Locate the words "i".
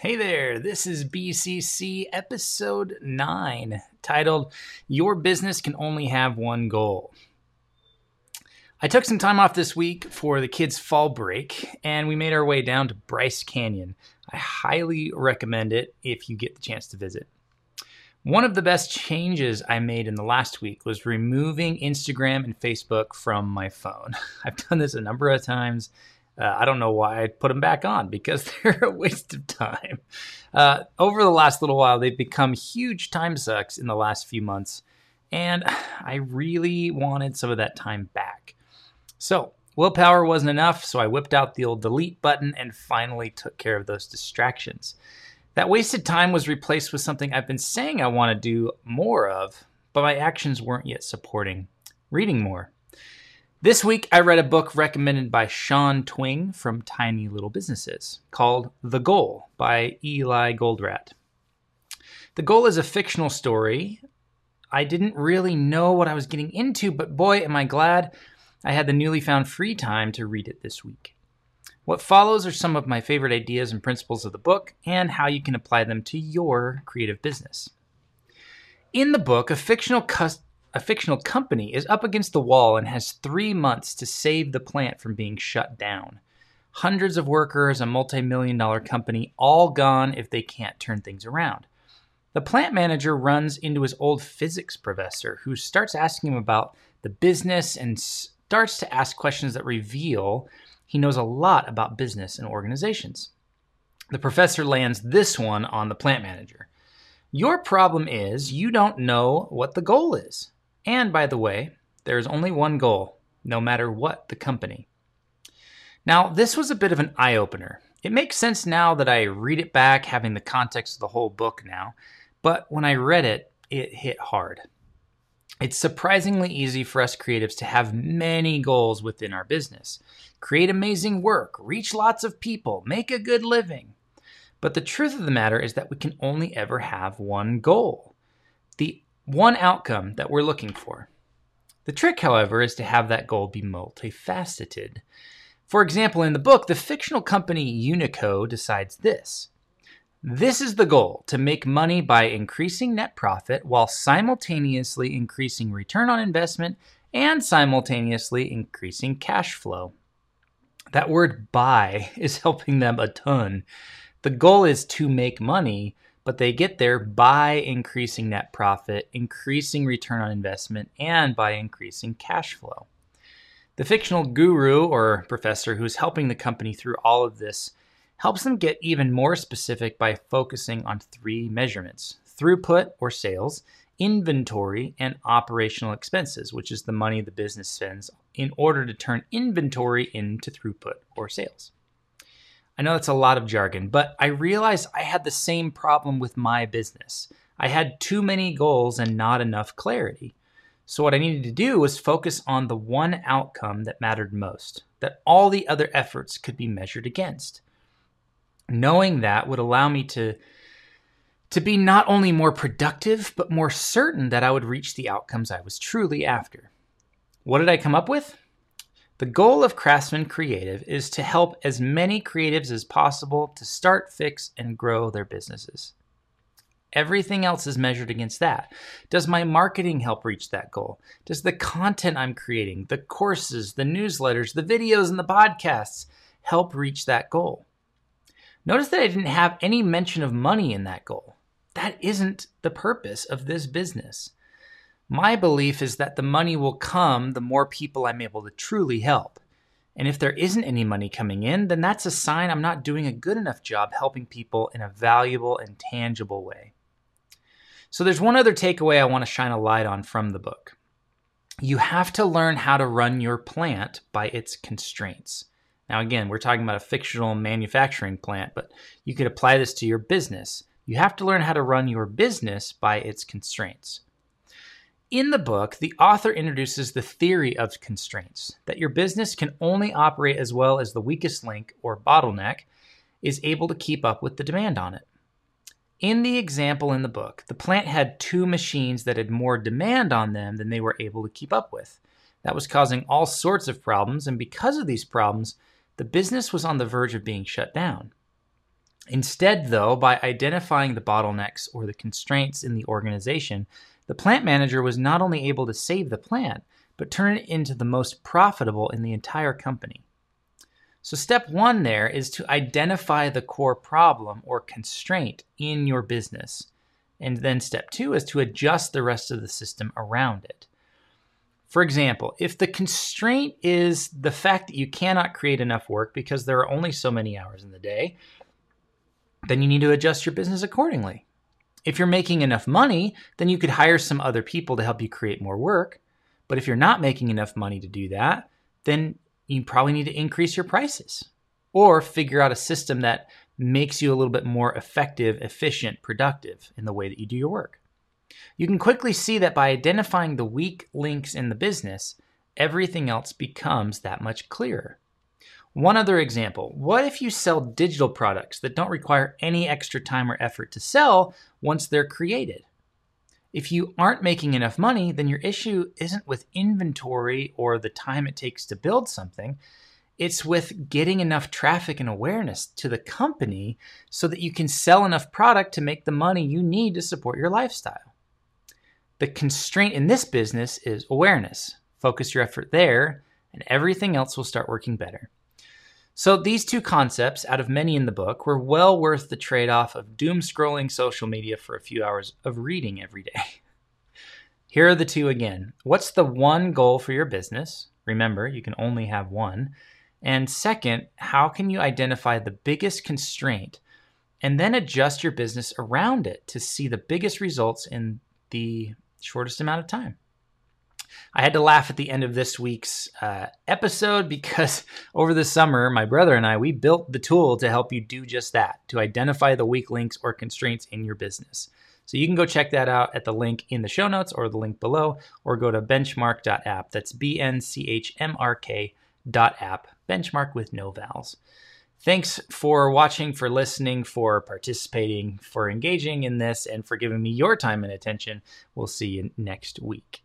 8.80-8.86, 14.32-14.36, 19.68-19.80, 26.58-26.64, 27.22-27.26, 36.00-36.16, 41.00-41.08, 48.00-48.06, 54.12-54.20, 64.70-64.84, 66.06-66.14, 67.56-67.64, 68.64-68.70, 119.08-119.24, 122.86-122.94, 192.78-192.82, 194.20-194.26, 194.94-195.02, 197.58-197.66, 201.12-201.18, 214.44-214.52, 215.50-215.60, 217.68-217.76, 239.00-239.08, 259.00-259.06, 411.34-411.42, 416.46-416.56